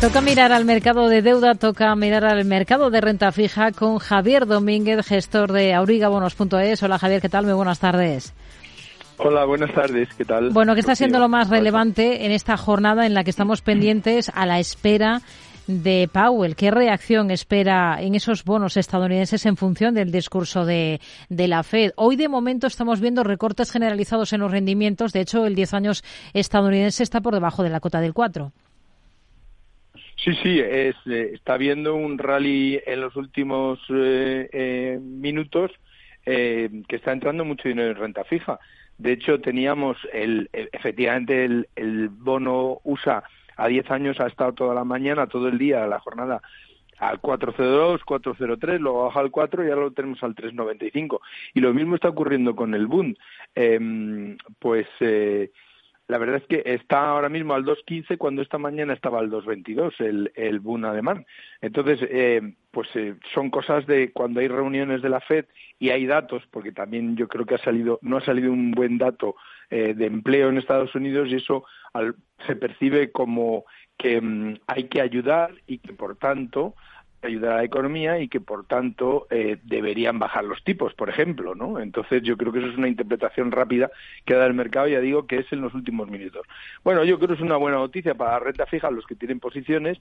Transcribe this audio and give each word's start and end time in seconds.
Toca 0.00 0.20
mirar 0.20 0.52
al 0.52 0.66
mercado 0.66 1.08
de 1.08 1.22
deuda, 1.22 1.54
toca 1.54 1.96
mirar 1.96 2.26
al 2.26 2.44
mercado 2.44 2.90
de 2.90 3.00
renta 3.00 3.32
fija 3.32 3.72
con 3.72 3.96
Javier 3.96 4.44
Domínguez, 4.46 5.06
gestor 5.06 5.52
de 5.52 5.72
aurigabonos.es. 5.72 6.82
Hola 6.82 6.98
Javier, 6.98 7.22
¿qué 7.22 7.30
tal? 7.30 7.46
Muy 7.46 7.54
buenas 7.54 7.78
tardes. 7.80 8.34
Hola, 9.16 9.46
buenas 9.46 9.72
tardes, 9.74 10.10
¿qué 10.18 10.26
tal? 10.26 10.50
Bueno, 10.50 10.74
¿qué 10.74 10.80
está 10.80 10.94
siendo 10.94 11.18
lo 11.18 11.30
más 11.30 11.48
relevante 11.48 12.26
en 12.26 12.32
esta 12.32 12.58
jornada 12.58 13.06
en 13.06 13.14
la 13.14 13.24
que 13.24 13.30
estamos 13.30 13.62
pendientes 13.62 14.30
a 14.34 14.44
la 14.44 14.58
espera 14.58 15.22
de 15.66 16.10
Powell? 16.12 16.56
¿Qué 16.56 16.70
reacción 16.70 17.30
espera 17.30 17.96
en 17.98 18.14
esos 18.14 18.44
bonos 18.44 18.76
estadounidenses 18.76 19.46
en 19.46 19.56
función 19.56 19.94
del 19.94 20.12
discurso 20.12 20.66
de, 20.66 21.00
de, 21.30 21.48
la 21.48 21.62
Fed? 21.62 21.92
Hoy, 21.96 22.16
de 22.16 22.28
momento, 22.28 22.66
estamos 22.66 23.00
viendo 23.00 23.24
recortes 23.24 23.72
generalizados 23.72 24.34
en 24.34 24.40
los 24.40 24.52
rendimientos. 24.52 25.14
De 25.14 25.22
hecho, 25.22 25.46
el 25.46 25.54
10 25.54 25.72
años 25.72 26.04
estadounidense 26.34 27.02
está 27.02 27.22
por 27.22 27.32
debajo 27.32 27.62
de 27.62 27.70
la 27.70 27.80
cota 27.80 28.02
del 28.02 28.12
4. 28.12 28.52
Sí, 30.26 30.34
sí, 30.42 30.58
es, 30.58 30.96
eh, 31.06 31.30
está 31.34 31.54
habiendo 31.54 31.94
un 31.94 32.18
rally 32.18 32.80
en 32.84 33.00
los 33.00 33.14
últimos 33.14 33.78
eh, 33.90 34.48
eh, 34.52 34.98
minutos 35.00 35.70
que 36.24 36.82
está 36.88 37.12
entrando 37.12 37.44
mucho 37.44 37.68
dinero 37.68 37.92
en 37.92 37.96
renta 37.96 38.24
fija. 38.24 38.58
De 38.98 39.12
hecho, 39.12 39.40
teníamos 39.40 39.96
el, 40.12 40.50
efectivamente 40.52 41.44
el, 41.44 41.68
el 41.76 42.08
bono 42.08 42.80
USA 42.82 43.22
a 43.56 43.68
10 43.68 43.88
años 43.92 44.18
ha 44.18 44.26
estado 44.26 44.52
toda 44.52 44.74
la 44.74 44.82
mañana, 44.82 45.28
todo 45.28 45.46
el 45.46 45.56
día, 45.56 45.86
la 45.86 46.00
jornada 46.00 46.42
al 46.98 47.20
402, 47.20 48.02
403, 48.02 48.80
luego 48.80 49.04
baja 49.04 49.20
al 49.20 49.30
4 49.30 49.64
y 49.64 49.70
ahora 49.70 49.82
lo 49.82 49.92
tenemos 49.92 50.20
al 50.24 50.34
395. 50.34 51.20
Y 51.54 51.60
lo 51.60 51.72
mismo 51.72 51.94
está 51.94 52.08
ocurriendo 52.08 52.56
con 52.56 52.74
el 52.74 52.88
Bund. 52.88 53.16
Eh, 53.54 54.36
pues 54.58 54.88
eh, 54.98 55.52
la 56.08 56.18
verdad 56.18 56.36
es 56.36 56.46
que 56.46 56.62
está 56.64 57.08
ahora 57.08 57.28
mismo 57.28 57.54
al 57.54 57.64
2.15 57.64 58.16
cuando 58.16 58.42
esta 58.42 58.58
mañana 58.58 58.92
estaba 58.92 59.18
al 59.18 59.30
2.22 59.30 59.92
el, 60.00 60.32
el 60.36 60.60
boom 60.60 60.84
alemán. 60.84 61.26
Entonces, 61.60 61.98
eh, 62.08 62.54
pues 62.70 62.88
eh, 62.94 63.16
son 63.34 63.50
cosas 63.50 63.86
de 63.86 64.12
cuando 64.12 64.40
hay 64.40 64.48
reuniones 64.48 65.02
de 65.02 65.08
la 65.08 65.20
Fed 65.20 65.46
y 65.80 65.90
hay 65.90 66.06
datos, 66.06 66.44
porque 66.50 66.70
también 66.70 67.16
yo 67.16 67.26
creo 67.26 67.44
que 67.44 67.56
ha 67.56 67.64
salido, 67.64 67.98
no 68.02 68.18
ha 68.18 68.24
salido 68.24 68.52
un 68.52 68.70
buen 68.70 68.98
dato 68.98 69.34
eh, 69.70 69.94
de 69.94 70.06
empleo 70.06 70.48
en 70.48 70.58
Estados 70.58 70.94
Unidos 70.94 71.28
y 71.28 71.36
eso 71.36 71.64
al, 71.92 72.14
se 72.46 72.54
percibe 72.54 73.10
como 73.10 73.64
que 73.98 74.20
mm, 74.20 74.58
hay 74.68 74.84
que 74.84 75.00
ayudar 75.00 75.54
y 75.66 75.78
que 75.78 75.92
por 75.92 76.16
tanto 76.16 76.74
ayudar 77.26 77.52
a 77.52 77.56
la 77.56 77.64
economía 77.64 78.18
y 78.18 78.28
que 78.28 78.40
por 78.40 78.66
tanto 78.66 79.26
eh, 79.30 79.58
deberían 79.62 80.18
bajar 80.18 80.44
los 80.44 80.62
tipos, 80.64 80.94
por 80.94 81.08
ejemplo, 81.08 81.54
¿no? 81.54 81.80
Entonces 81.80 82.22
yo 82.22 82.36
creo 82.36 82.52
que 82.52 82.60
eso 82.60 82.68
es 82.68 82.78
una 82.78 82.88
interpretación 82.88 83.52
rápida 83.52 83.90
que 84.24 84.34
da 84.34 84.46
el 84.46 84.54
mercado, 84.54 84.88
ya 84.88 85.00
digo 85.00 85.26
que 85.26 85.38
es 85.38 85.52
en 85.52 85.60
los 85.60 85.74
últimos 85.74 86.08
minutos. 86.08 86.46
Bueno, 86.84 87.04
yo 87.04 87.18
creo 87.18 87.28
que 87.28 87.34
es 87.34 87.40
una 87.40 87.56
buena 87.56 87.78
noticia 87.78 88.14
para 88.14 88.32
la 88.32 88.38
renta 88.40 88.66
fija, 88.66 88.90
los 88.90 89.06
que 89.06 89.14
tienen 89.14 89.40
posiciones, 89.40 89.98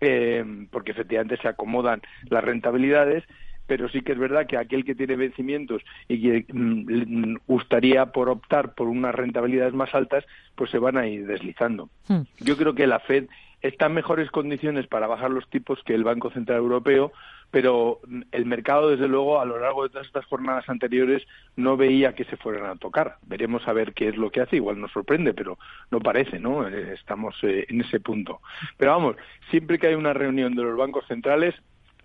eh, 0.00 0.44
porque 0.70 0.92
efectivamente 0.92 1.36
se 1.36 1.48
acomodan 1.48 2.02
las 2.28 2.42
rentabilidades 2.42 3.24
pero 3.66 3.88
sí 3.88 4.02
que 4.02 4.12
es 4.12 4.18
verdad 4.18 4.46
que 4.46 4.56
aquel 4.56 4.84
que 4.84 4.94
tiene 4.94 5.16
vencimientos 5.16 5.82
y 6.08 6.20
que 6.22 6.52
mm, 6.52 7.36
gustaría 7.46 8.06
por 8.06 8.28
optar 8.28 8.74
por 8.74 8.88
unas 8.88 9.14
rentabilidades 9.14 9.74
más 9.74 9.94
altas, 9.94 10.24
pues 10.54 10.70
se 10.70 10.78
van 10.78 10.96
a 10.96 11.06
ir 11.06 11.26
deslizando. 11.26 11.88
Hmm. 12.08 12.22
Yo 12.40 12.56
creo 12.56 12.74
que 12.74 12.86
la 12.86 13.00
Fed 13.00 13.26
está 13.62 13.86
en 13.86 13.94
mejores 13.94 14.30
condiciones 14.30 14.86
para 14.88 15.06
bajar 15.06 15.30
los 15.30 15.48
tipos 15.48 15.82
que 15.84 15.94
el 15.94 16.04
Banco 16.04 16.30
Central 16.30 16.58
Europeo, 16.58 17.12
pero 17.50 18.00
el 18.32 18.46
mercado, 18.46 18.90
desde 18.90 19.08
luego, 19.08 19.40
a 19.40 19.44
lo 19.44 19.58
largo 19.58 19.84
de 19.84 19.90
todas 19.90 20.06
estas 20.06 20.24
jornadas 20.24 20.68
anteriores 20.68 21.22
no 21.54 21.76
veía 21.76 22.14
que 22.14 22.24
se 22.24 22.36
fueran 22.36 22.66
a 22.66 22.76
tocar. 22.76 23.18
Veremos 23.26 23.68
a 23.68 23.72
ver 23.72 23.92
qué 23.92 24.08
es 24.08 24.16
lo 24.16 24.30
que 24.30 24.40
hace. 24.40 24.56
Igual 24.56 24.80
nos 24.80 24.90
sorprende, 24.90 25.34
pero 25.34 25.58
no 25.90 26.00
parece, 26.00 26.40
¿no? 26.40 26.66
Eh, 26.66 26.94
estamos 26.94 27.36
eh, 27.42 27.66
en 27.68 27.82
ese 27.82 28.00
punto. 28.00 28.40
Pero 28.78 28.92
vamos, 28.92 29.16
siempre 29.50 29.78
que 29.78 29.88
hay 29.88 29.94
una 29.94 30.14
reunión 30.14 30.54
de 30.54 30.62
los 30.62 30.76
bancos 30.76 31.06
centrales, 31.06 31.54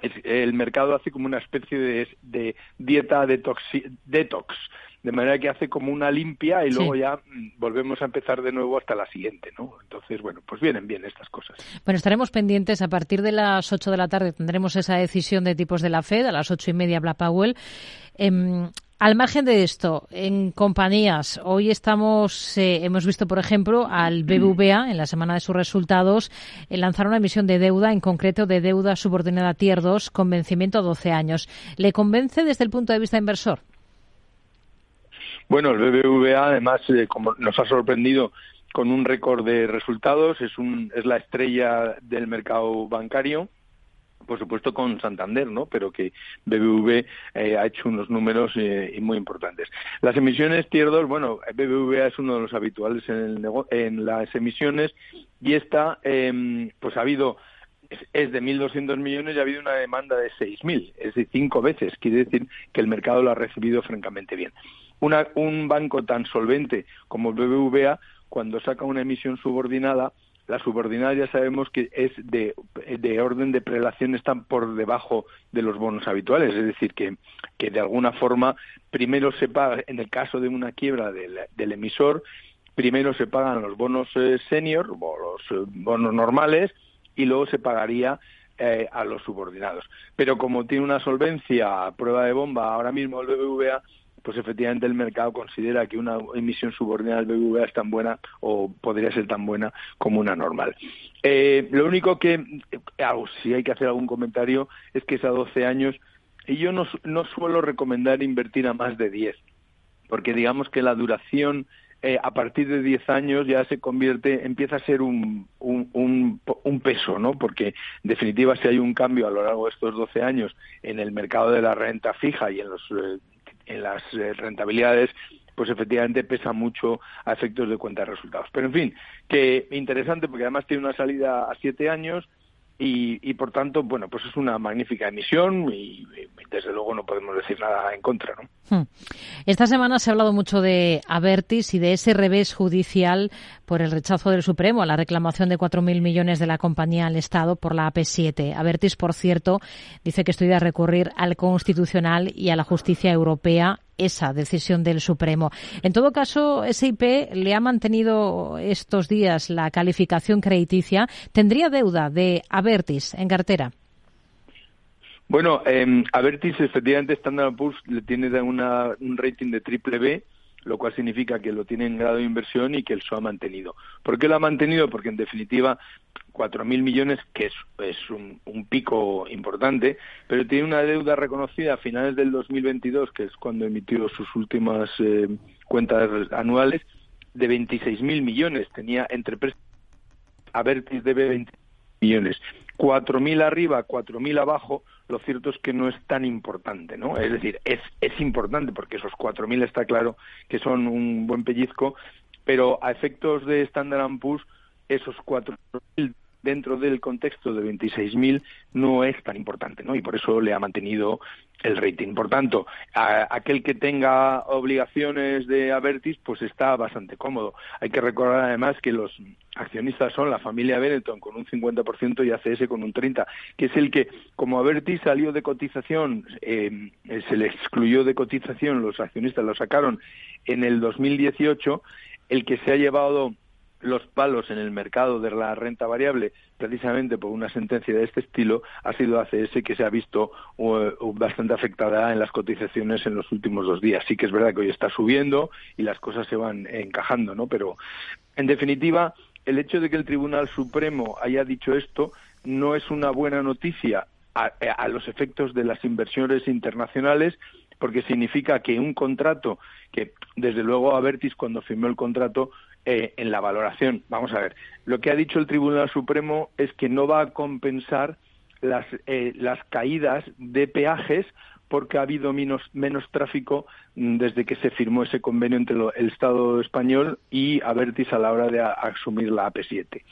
el 0.02 0.54
mercado 0.54 0.96
hace 0.96 1.12
como 1.12 1.26
una 1.26 1.40
especie 1.40 1.78
de, 1.78 2.08
de 2.22 2.56
dieta 2.78 3.26
detox, 3.26 3.64
detox 4.06 4.56
de 5.04 5.14
manera 5.14 5.40
que 5.40 5.48
hace 5.48 5.70
como 5.70 5.94
una 5.94 6.12
limpia 6.12 6.66
y 6.66 6.72
luego 6.72 6.94
ya 6.96 7.16
mm, 7.16 7.52
volvemos 7.58 8.02
a 8.02 8.06
empezar 8.06 8.42
de 8.42 8.52
nuevo 8.52 8.78
hasta 8.78 8.94
la 8.94 9.06
siguiente, 9.08 9.52
¿no? 9.58 9.76
Entonces, 9.82 10.22
bueno, 10.22 10.42
pues 10.46 10.60
vienen 10.60 10.86
bien 10.86 11.06
estas 11.06 11.30
cosas. 11.30 11.56
Bueno, 11.86 11.96
estaremos 11.96 12.30
pendientes 12.30 12.82
a 12.82 12.90
partir 12.90 13.22
de 13.22 13.32
las 13.32 13.72
8 13.72 13.90
de 13.92 13.98
la 13.98 14.10
tarde, 14.10 14.34
tendremos 14.34 14.76
esa 14.76 14.98
decisión 14.98 15.46
de 15.46 15.56
tipos 15.56 15.82
de 15.82 15.90
la 15.90 16.02
Fed, 16.02 16.26
a 16.26 16.32
las 16.34 16.52
ocho 16.52 16.72
y 16.72 16.74
media 16.74 17.00
Black 17.00 17.18
Powell. 17.18 17.56
Em, 18.16 18.70
al 19.00 19.16
margen 19.16 19.46
de 19.46 19.64
esto, 19.64 20.08
en 20.10 20.52
compañías, 20.52 21.40
hoy 21.44 21.70
estamos, 21.70 22.58
eh, 22.58 22.84
hemos 22.84 23.06
visto, 23.06 23.28
por 23.28 23.38
ejemplo, 23.38 23.88
al 23.88 24.24
BBVA, 24.26 24.90
en 24.90 24.98
la 24.98 25.06
semana 25.06 25.36
de 25.36 25.40
sus 25.40 25.56
resultados, 25.56 26.32
eh, 26.70 26.78
lanzar 26.78 27.08
una 27.08 27.18
emisión 27.18 27.46
de 27.46 27.60
deuda, 27.60 27.92
en 27.92 28.00
concreto 28.00 28.48
de 28.48 28.60
deuda 28.60 28.96
subordinada 28.96 29.54
Tier 29.54 29.82
2, 29.82 30.10
con 30.10 30.30
vencimiento 30.30 30.80
a 30.80 30.82
12 30.82 31.12
años. 31.12 31.48
¿Le 31.78 31.94
convence 31.94 32.44
desde 32.44 32.64
el 32.64 32.72
punto 32.72 32.94
de 32.94 33.00
vista 33.00 33.18
inversor? 33.18 33.60
Bueno, 35.48 35.72
el 35.72 35.78
BBVA 35.78 36.48
además, 36.48 36.82
eh, 36.90 37.06
como 37.08 37.36
nos 37.38 37.58
ha 37.60 37.66
sorprendido 37.66 38.32
con 38.74 38.92
un 38.92 39.06
récord 39.06 39.46
de 39.46 39.68
resultados, 39.68 40.42
es, 40.42 40.58
un, 40.58 40.92
es 40.96 41.06
la 41.06 41.18
estrella 41.18 41.96
del 42.02 42.28
mercado 42.28 42.88
bancario 42.88 43.48
por 44.26 44.40
supuesto 44.40 44.74
con 44.74 45.00
Santander, 45.00 45.48
¿no? 45.48 45.66
Pero 45.66 45.92
que 45.92 46.12
BBV 46.46 47.06
eh, 47.34 47.58
ha 47.58 47.66
hecho 47.66 47.90
unos 47.90 48.10
números 48.10 48.52
eh, 48.56 48.98
muy 49.02 49.18
importantes. 49.18 49.70
Las 50.02 50.18
emisiones 50.18 50.70
Tier 50.70 50.88
2, 50.90 51.08
bueno, 51.08 51.40
BBVA 51.54 52.08
es 52.08 52.20
uno 52.20 52.36
de 52.36 52.42
los 52.42 52.54
habituales 52.54 53.08
en, 53.10 53.16
el 53.16 53.48
en 53.72 54.06
las 54.06 54.34
emisiones 54.36 54.94
y 55.42 55.54
esta, 55.54 56.00
em, 56.04 56.72
pues 56.80 56.98
ha 56.98 57.02
habido 57.02 57.38
es 58.12 58.34
de 58.34 58.42
1.200 58.42 58.98
millones 58.98 59.36
y 59.36 59.40
ha 59.40 59.44
habido 59.44 59.62
una 59.62 59.72
demanda 59.72 60.18
de 60.18 60.30
6.000, 60.32 60.92
es 60.98 61.06
decir, 61.06 61.30
cinco 61.32 61.62
veces. 61.62 61.94
Quiere 62.02 62.26
decir 62.26 62.46
que 62.74 62.82
el 62.82 62.88
mercado 62.88 63.24
lo 63.24 63.32
ha 63.32 63.36
recibido 63.36 63.82
francamente 63.82 64.36
bien 64.36 64.52
un 65.36 65.68
banco 65.68 66.04
tan 66.04 66.26
solvente 66.26 66.86
como 67.08 67.34
BBVA, 67.34 68.00
cuando 68.30 68.60
saca 68.60 68.84
una 68.84 69.02
emisión 69.02 69.38
subordinada, 69.38 70.12
la 70.48 70.60
subordinada 70.60 71.14
ya 71.14 71.28
sabemos 71.32 71.70
que 71.70 71.90
es 71.92 72.12
de, 72.18 72.56
de 73.00 73.22
orden 73.22 73.52
de 73.52 73.62
prelación, 73.62 74.16
están 74.16 74.46
por 74.46 74.76
debajo 74.76 75.26
de 75.52 75.62
los 75.62 75.78
bonos 75.78 76.08
habituales, 76.08 76.54
es 76.56 76.66
decir, 76.66 76.94
que, 76.94 77.18
que 77.58 77.70
de 77.70 77.82
alguna 77.82 78.14
forma 78.14 78.56
primero 78.90 79.32
se 79.34 79.50
paga, 79.50 79.84
en 79.88 80.00
el 80.00 80.10
caso 80.10 80.40
de 80.40 80.48
una 80.48 80.72
quiebra 80.72 81.12
del, 81.12 81.40
del 81.56 81.72
emisor, 81.74 82.24
primero 82.76 83.14
se 83.14 83.28
pagan 83.28 83.62
los 83.62 83.76
bonos 83.76 84.08
eh, 84.16 84.38
senior 84.50 84.96
o 85.00 85.16
los 85.18 85.42
eh, 85.52 85.66
bonos 85.68 86.14
normales 86.14 86.72
y 87.16 87.26
luego 87.26 87.48
se 87.48 87.60
pagaría 87.60 88.20
eh, 88.60 88.88
a 88.92 89.04
los 89.04 89.24
subordinados. 89.24 89.84
Pero 90.16 90.38
como 90.38 90.66
tiene 90.66 90.84
una 90.84 91.00
solvencia 91.00 91.88
a 91.88 91.92
prueba 91.96 92.26
de 92.26 92.34
bomba 92.34 92.74
ahora 92.74 92.92
mismo 92.92 93.22
el 93.22 93.28
BBVA, 93.28 93.82
pues 94.24 94.38
efectivamente 94.38 94.86
el 94.86 94.94
mercado 94.94 95.32
considera 95.32 95.88
que 95.88 95.98
una 95.98 96.18
emisión 96.36 96.72
subordinada 96.72 97.24
del 97.24 97.38
BBVA 97.38 97.66
es 97.66 97.74
tan 97.74 97.90
buena 97.90 98.20
o 98.40 98.72
podría 98.82 99.12
ser 99.12 99.28
tan 99.28 99.46
buena 99.46 99.74
como 99.98 100.20
una 100.20 100.36
normal. 100.36 100.76
Eh, 101.24 101.68
lo 101.72 101.86
único 101.86 102.20
que, 102.20 102.44
si 103.42 103.54
hay 103.54 103.64
que 103.64 103.72
hacer 103.72 103.88
algún 103.88 104.08
comentario, 104.08 104.70
es 104.94 105.04
que 105.06 105.16
es 105.16 105.24
a 105.24 105.30
12 105.30 105.66
años 105.66 105.96
y 106.48 106.58
yo 106.58 106.72
no, 106.72 106.88
no 107.04 107.26
suelo 107.26 107.62
recomendar 107.62 108.24
invertir 108.24 108.68
a 108.68 108.74
más 108.74 108.98
de 108.98 109.10
10, 109.10 109.36
porque 110.08 110.34
digamos 110.34 110.70
que 110.70 110.82
la 110.82 110.96
duración 110.96 111.68
eh, 112.04 112.20
a 112.22 112.32
partir 112.32 112.68
de 112.68 112.84
10 112.84 113.10
años 113.10 113.48
ya 113.48 113.66
se 113.66 113.80
convierte, 113.80 114.46
empieza 114.46 114.76
a 114.76 114.86
ser 114.86 115.02
un, 115.02 115.48
un, 115.60 115.90
un, 115.94 116.42
un, 116.64 116.80
peso, 116.80 117.18
¿no? 117.18 117.34
Porque, 117.34 117.70
en 117.70 118.10
definitiva, 118.10 118.56
si 118.56 118.68
hay 118.68 118.78
un 118.78 118.94
cambio 118.94 119.28
a 119.28 119.32
lo 119.32 119.44
largo 119.44 119.66
de 119.66 119.72
estos 119.72 119.96
12 119.96 120.22
años 120.22 120.56
en 120.84 121.00
el 121.00 121.12
mercado 121.12 121.52
de 121.52 121.62
la 121.62 121.74
renta 121.74 122.14
fija 122.14 122.52
y 122.52 122.60
en 122.60 122.70
los 122.70 122.82
eh, 122.92 123.18
en 123.68 123.84
las 123.84 124.02
eh, 124.14 124.34
rentabilidades, 124.34 125.10
pues 125.56 125.70
efectivamente 125.70 126.24
pesa 126.24 126.54
mucho 126.54 127.00
a 127.26 127.34
efectos 127.34 127.70
de 127.70 127.78
cuenta 127.78 128.02
de 128.04 128.12
resultados. 128.12 128.48
Pero 128.52 128.68
en 128.68 128.74
fin, 128.74 128.96
que 129.28 129.68
interesante 129.72 130.28
porque 130.28 130.44
además 130.44 130.68
tiene 130.68 130.84
una 130.84 130.96
salida 130.96 131.50
a 131.50 131.56
siete 131.56 131.90
años 131.90 132.28
y, 132.80 133.20
y, 133.28 133.34
por 133.34 133.52
tanto, 133.52 133.82
bueno, 133.82 134.08
pues 134.08 134.24
es 134.26 134.36
una 134.36 134.60
magnífica 134.60 135.08
emisión 135.08 135.68
y, 135.74 136.06
desde 136.52 136.72
luego 136.72 136.94
no 136.94 137.06
podemos 137.06 137.36
decir 137.36 137.60
nada 137.60 137.94
en 137.94 138.02
contra, 138.02 138.36
¿no? 138.36 138.50
Hmm. 138.70 138.86
Esta 139.46 139.66
semana 139.66 140.00
se 140.00 140.10
ha 140.10 140.14
hablado 140.14 140.32
mucho 140.32 140.62
de 140.62 141.02
Avertis 141.08 141.74
y 141.74 141.80
de 141.80 141.94
ese 141.94 142.14
revés 142.14 142.54
judicial 142.54 143.32
por 143.68 143.82
el 143.82 143.92
rechazo 143.92 144.32
del 144.32 144.42
Supremo 144.42 144.82
a 144.82 144.86
la 144.86 144.96
reclamación 144.96 145.50
de 145.50 145.58
4.000 145.58 146.02
millones 146.02 146.40
de 146.40 146.48
la 146.48 146.58
compañía 146.58 147.06
al 147.06 147.18
Estado 147.18 147.58
por 147.58 147.76
la 147.76 147.92
AP7. 147.92 148.56
Avertis, 148.56 148.96
por 148.96 149.14
cierto, 149.14 149.60
dice 150.06 150.24
que 150.24 150.32
estudia 150.32 150.58
recurrir 150.58 151.12
al 151.18 151.36
Constitucional 151.36 152.32
y 152.34 152.50
a 152.50 152.56
la 152.56 152.64
justicia 152.64 153.12
europea 153.12 153.82
esa 153.98 154.32
decisión 154.32 154.84
del 154.84 155.02
Supremo. 155.02 155.52
En 155.84 155.92
todo 155.92 156.14
caso, 156.14 156.64
SIP 156.72 157.02
le 157.34 157.54
ha 157.54 157.60
mantenido 157.60 158.58
estos 158.58 159.10
días 159.10 159.50
la 159.50 159.70
calificación 159.70 160.40
crediticia. 160.40 161.08
¿Tendría 161.34 161.70
deuda 161.70 162.10
de 162.10 162.44
Avertis 162.50 163.14
en 163.16 163.28
cartera? 163.28 163.72
Bueno, 165.28 165.62
eh, 165.66 166.04
Avertis 166.14 166.58
efectivamente 166.60 167.14
Standard 167.14 167.54
Poor's 167.54 167.78
le 167.86 168.02
tiene 168.02 168.42
una, 168.42 168.96
un 169.02 169.18
rating 169.18 169.52
de 169.52 169.60
triple 169.60 170.00
B, 170.00 170.24
lo 170.68 170.78
cual 170.78 170.94
significa 170.94 171.40
que 171.40 171.52
lo 171.52 171.66
tiene 171.66 171.86
en 171.86 171.98
grado 171.98 172.18
de 172.18 172.24
inversión 172.24 172.76
y 172.76 172.84
que 172.84 172.94
él 172.94 173.02
se 173.08 173.16
ha 173.16 173.22
mantenido. 173.22 173.76
¿Por 174.04 174.20
qué 174.20 174.28
lo 174.28 174.36
ha 174.36 174.40
mantenido? 174.40 174.90
Porque 174.90 175.10
en 175.10 175.18
definitiva 175.18 175.80
4.000 176.34 176.82
millones, 176.82 177.20
que 177.34 177.46
es, 177.46 178.10
un, 178.10 178.66
pico 178.70 179.28
importante, 179.30 179.98
pero 180.28 180.46
tiene 180.46 180.66
una 180.66 180.82
deuda 180.82 181.16
reconocida 181.16 181.76
a 181.76 181.78
finales 181.78 182.16
del 182.16 182.32
2022, 182.32 183.12
que 183.12 183.24
es 183.24 183.36
cuando 183.38 183.66
emitió 183.66 184.10
sus 184.10 184.28
últimas 184.36 184.90
eh, 185.00 185.28
cuentas 185.66 186.10
anuales, 186.32 186.82
de 187.34 187.50
26.000 187.50 188.22
millones. 188.22 188.68
Tenía 188.74 189.08
entre 189.10 189.38
Avertis 190.54 191.04
debe 191.04 191.30
20 191.30 191.52
millones. 192.02 192.38
4.000 192.78 193.42
arriba, 193.42 193.88
4.000 193.88 194.40
abajo, 194.40 194.84
lo 195.08 195.20
cierto 195.20 195.50
es 195.50 195.58
que 195.60 195.74
no 195.74 195.88
es 195.88 195.96
tan 196.06 196.26
importante, 196.26 196.98
¿no? 196.98 197.18
Es 197.18 197.32
decir, 197.32 197.60
es, 197.64 197.80
es 198.02 198.20
importante 198.20 198.72
porque 198.74 198.98
esos 198.98 199.14
4.000 199.14 199.64
está 199.64 199.86
claro 199.86 200.18
que 200.50 200.60
son 200.60 200.88
un 200.88 201.28
buen 201.28 201.44
pellizco, 201.44 201.96
pero 202.44 202.80
a 202.84 202.92
efectos 202.92 203.46
de 203.46 203.62
Standard 203.64 204.10
Poor's, 204.20 204.44
esos 204.90 205.16
4.000 205.18 206.14
dentro 206.48 206.78
del 206.78 207.02
contexto 207.02 207.54
de 207.54 207.62
26.000 207.62 208.42
no 208.72 209.04
es 209.04 209.22
tan 209.22 209.36
importante, 209.36 209.84
¿no? 209.84 209.96
Y 209.96 210.02
por 210.02 210.16
eso 210.16 210.40
le 210.40 210.54
ha 210.54 210.60
mantenido 210.60 211.20
el 211.62 211.76
rating. 211.76 212.16
Por 212.16 212.30
tanto, 212.30 212.66
aquel 212.94 213.64
que 213.64 213.74
tenga 213.74 214.44
obligaciones 214.44 215.46
de 215.48 215.74
Avertis, 215.74 216.18
pues 216.24 216.42
está 216.42 216.78
bastante 216.78 217.18
cómodo. 217.18 217.54
Hay 217.82 217.90
que 217.90 218.00
recordar 218.00 218.46
además 218.46 218.78
que 218.82 218.94
los 218.94 219.12
accionistas 219.56 220.14
son 220.14 220.30
la 220.30 220.40
familia 220.40 220.80
Benetton 220.80 221.20
con 221.20 221.36
un 221.36 221.46
50% 221.46 222.26
y 222.26 222.32
ACS 222.32 222.70
con 222.70 222.82
un 222.82 222.94
30%, 222.94 223.26
que 223.58 223.66
es 223.66 223.76
el 223.76 223.92
que, 223.92 224.08
como 224.38 224.58
Avertis 224.58 225.02
salió 225.02 225.34
de 225.34 225.42
cotización, 225.42 226.26
eh, 226.42 226.92
se 227.28 227.36
le 227.36 227.48
excluyó 227.48 228.06
de 228.06 228.16
cotización, 228.16 228.82
los 228.82 229.02
accionistas 229.02 229.44
lo 229.44 229.54
sacaron 229.54 230.00
en 230.46 230.64
el 230.64 230.80
2018, 230.80 231.84
el 232.30 232.46
que 232.46 232.58
se 232.60 232.72
ha 232.72 232.78
llevado 232.78 233.34
los 233.82 234.06
palos 234.08 234.50
en 234.50 234.58
el 234.58 234.72
mercado 234.72 235.20
de 235.20 235.32
la 235.32 235.54
renta 235.56 235.86
variable 235.88 236.34
precisamente 236.58 237.18
por 237.18 237.32
una 237.32 237.50
sentencia 237.50 237.94
de 237.94 238.04
este 238.04 238.22
estilo 238.22 238.64
ha 238.84 238.94
sido 238.94 239.20
ACS 239.20 239.64
que 239.64 239.76
se 239.76 239.84
ha 239.84 239.90
visto 239.90 240.32
uh, 240.58 241.14
bastante 241.14 241.54
afectada 241.54 242.12
en 242.12 242.20
las 242.20 242.32
cotizaciones 242.32 243.06
en 243.06 243.16
los 243.16 243.32
últimos 243.32 243.66
dos 243.66 243.80
días. 243.82 244.04
Sí 244.08 244.18
que 244.18 244.26
es 244.26 244.32
verdad 244.32 244.54
que 244.54 244.62
hoy 244.62 244.70
está 244.70 244.90
subiendo 244.90 245.52
y 245.78 245.84
las 245.84 246.00
cosas 246.00 246.28
se 246.28 246.36
van 246.36 246.68
encajando, 246.68 247.36
¿no? 247.36 247.48
Pero 247.48 247.78
en 248.36 248.48
definitiva, 248.48 249.14
el 249.46 249.60
hecho 249.60 249.80
de 249.80 249.90
que 249.90 249.96
el 249.96 250.06
Tribunal 250.06 250.48
Supremo 250.50 251.18
haya 251.22 251.44
dicho 251.44 251.76
esto 251.76 252.12
no 252.44 252.76
es 252.76 252.90
una 252.90 253.12
buena 253.12 253.44
noticia 253.44 254.08
a, 254.34 254.46
a 254.46 254.88
los 254.88 255.08
efectos 255.08 255.54
de 255.54 255.64
las 255.64 255.84
inversiones 255.84 256.48
internacionales 256.48 257.38
porque 257.80 258.02
significa 258.04 258.60
que 258.62 258.80
un 258.80 258.94
contrato 258.94 259.60
que 259.92 260.14
desde 260.36 260.64
luego 260.64 260.96
Avertis 260.96 261.36
cuando 261.36 261.62
firmó 261.62 261.88
el 261.88 261.96
contrato 261.96 262.52
eh, 262.90 263.14
en 263.18 263.32
la 263.32 263.42
valoración. 263.42 264.02
Vamos 264.08 264.32
a 264.32 264.40
ver, 264.40 264.56
lo 264.86 265.02
que 265.02 265.12
ha 265.12 265.16
dicho 265.16 265.40
el 265.40 265.46
Tribunal 265.46 265.90
Supremo 265.90 266.52
es 266.58 266.72
que 266.76 266.88
no 266.88 267.06
va 267.06 267.20
a 267.20 267.32
compensar 267.32 268.16
las, 268.62 268.86
eh, 269.08 269.34
las 269.36 269.62
caídas 269.66 270.24
de 270.38 270.70
peajes 270.70 271.26
porque 271.68 271.98
ha 271.98 272.04
habido 272.04 272.32
menos, 272.32 272.62
menos 272.72 273.04
tráfico 273.12 273.66
mm, 273.96 274.20
desde 274.20 274.46
que 274.46 274.56
se 274.56 274.70
firmó 274.70 275.04
ese 275.04 275.20
convenio 275.20 275.58
entre 275.58 275.76
el 275.76 276.08
Estado 276.08 276.62
español 276.62 277.20
y 277.30 277.62
Avertis 277.62 278.14
a 278.14 278.20
la 278.20 278.32
hora 278.32 278.48
de 278.48 278.62
asumir 278.62 279.34
la 279.34 279.52
AP7. 279.52 280.04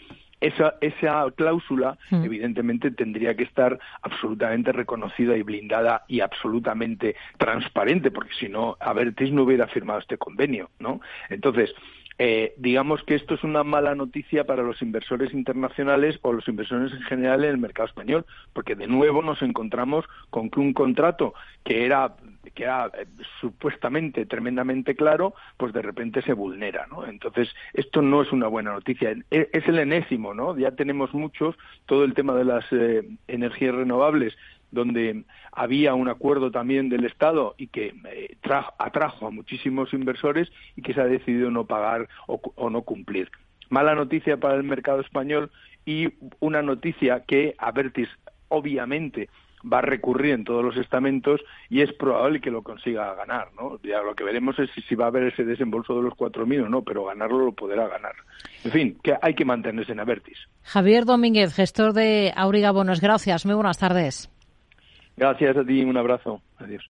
Esa, 0.41 0.75
esa 0.81 1.25
cláusula, 1.33 1.97
mm. 2.11 2.25
evidentemente, 2.25 2.91
tendría 2.91 3.35
que 3.35 3.43
estar 3.43 3.79
absolutamente 4.01 4.73
reconocida 4.73 5.37
y 5.37 5.43
blindada 5.43 6.03
y 6.09 6.19
absolutamente 6.19 7.15
transparente, 7.37 8.11
porque 8.11 8.33
si 8.37 8.49
no, 8.49 8.75
Avertis 8.81 9.31
no 9.31 9.43
hubiera 9.43 9.65
firmado 9.67 10.01
este 10.01 10.17
convenio, 10.17 10.71
¿no? 10.79 10.99
Entonces, 11.29 11.73
eh, 12.17 12.53
digamos 12.57 13.03
que 13.03 13.15
esto 13.15 13.35
es 13.35 13.43
una 13.43 13.63
mala 13.63 13.93
noticia 13.93 14.45
para 14.45 14.63
los 14.63 14.81
inversores 14.81 15.33
internacionales 15.33 16.17
o 16.21 16.31
los 16.31 16.47
inversores 16.47 16.93
en 16.93 17.01
general 17.01 17.43
en 17.43 17.51
el 17.51 17.57
mercado 17.57 17.87
español, 17.87 18.25
porque 18.53 18.75
de 18.75 18.87
nuevo 18.87 19.21
nos 19.21 19.41
encontramos 19.41 20.05
con 20.29 20.49
que 20.49 20.59
un 20.59 20.73
contrato 20.73 21.33
que 21.63 21.85
era 21.85 22.15
que 22.53 22.63
era 22.63 22.91
eh, 22.93 23.05
supuestamente 23.41 24.25
tremendamente 24.25 24.95
claro, 24.95 25.33
pues 25.57 25.73
de 25.73 25.81
repente 25.81 26.21
se 26.21 26.33
vulnera, 26.33 26.85
¿no? 26.89 27.05
Entonces, 27.05 27.49
esto 27.73 28.01
no 28.01 28.21
es 28.21 28.31
una 28.31 28.47
buena 28.47 28.71
noticia. 28.71 29.11
E, 29.31 29.49
es 29.51 29.67
el 29.67 29.79
enésimo, 29.79 30.33
¿no? 30.33 30.57
Ya 30.57 30.71
tenemos 30.71 31.13
muchos, 31.13 31.55
todo 31.85 32.03
el 32.03 32.13
tema 32.13 32.33
de 32.35 32.45
las 32.45 32.65
eh, 32.71 33.03
energías 33.27 33.75
renovables 33.75 34.37
donde 34.75 35.23
había 35.51 35.95
un 35.95 36.09
acuerdo 36.09 36.51
también 36.51 36.89
del 36.89 37.05
Estado 37.05 37.55
y 37.57 37.67
que 37.67 37.95
eh, 38.11 38.37
atrajo 38.77 39.25
a 39.25 39.31
muchísimos 39.31 39.93
inversores 39.93 40.51
y 40.75 40.83
que 40.83 40.93
se 40.93 41.01
ha 41.01 41.05
decidido 41.05 41.49
no 41.49 41.65
pagar 41.65 42.07
o, 42.27 42.69
no 42.69 42.83
cumplir. 42.83 43.31
Mala 43.69 43.95
noticia 43.95 44.37
para 44.37 44.55
el 44.55 44.63
mercado 44.63 45.01
español 45.01 45.49
y 45.85 46.09
una 46.39 46.61
noticia 46.61 47.23
que 47.25 47.55
Avertis 47.57 48.09
obviamente 48.49 49.29
va 49.71 49.79
a 49.79 49.81
recurrir 49.81 50.33
en 50.33 50.43
todos 50.43 50.63
los 50.63 50.77
estamentos 50.77 51.41
y 51.69 51.81
es 51.81 51.91
probable 51.93 52.39
que 52.41 52.51
lo 52.51 52.61
consiga 52.61 53.15
ganar, 53.15 53.49
¿no? 53.55 53.79
Ya 53.81 54.01
lo 54.01 54.13
que 54.13 54.23
veremos 54.23 54.59
es 54.59 54.69
si, 54.87 54.95
va 54.95 55.05
a 55.05 55.07
haber 55.07 55.23
ese 55.23 55.43
desembolso 55.43 55.95
de 55.95 56.03
los 56.03 56.13
4.000 56.13 56.65
o 56.65 56.69
no, 56.69 56.83
pero 56.83 57.05
ganarlo 57.05 57.45
lo 57.45 57.51
podrá 57.53 57.87
ganar. 57.87 58.13
En 58.63 58.71
fin, 58.71 58.97
que 59.01 59.15
hay 59.19 59.33
que 59.33 59.45
mantenerse 59.45 59.93
en 59.93 59.99
Avertis. 59.99 60.37
Javier 60.61 61.05
Domínguez, 61.05 61.55
gestor 61.55 61.93
de 61.93 62.31
Auriga 62.35 62.71
Bonos, 62.71 63.01
gracias. 63.01 63.45
Muy 63.45 63.55
buenas 63.55 63.79
tardes. 63.79 64.34
Gracias 65.17 65.57
a 65.57 65.65
ti, 65.65 65.83
un 65.83 65.97
abrazo. 65.97 66.41
Adiós. 66.57 66.83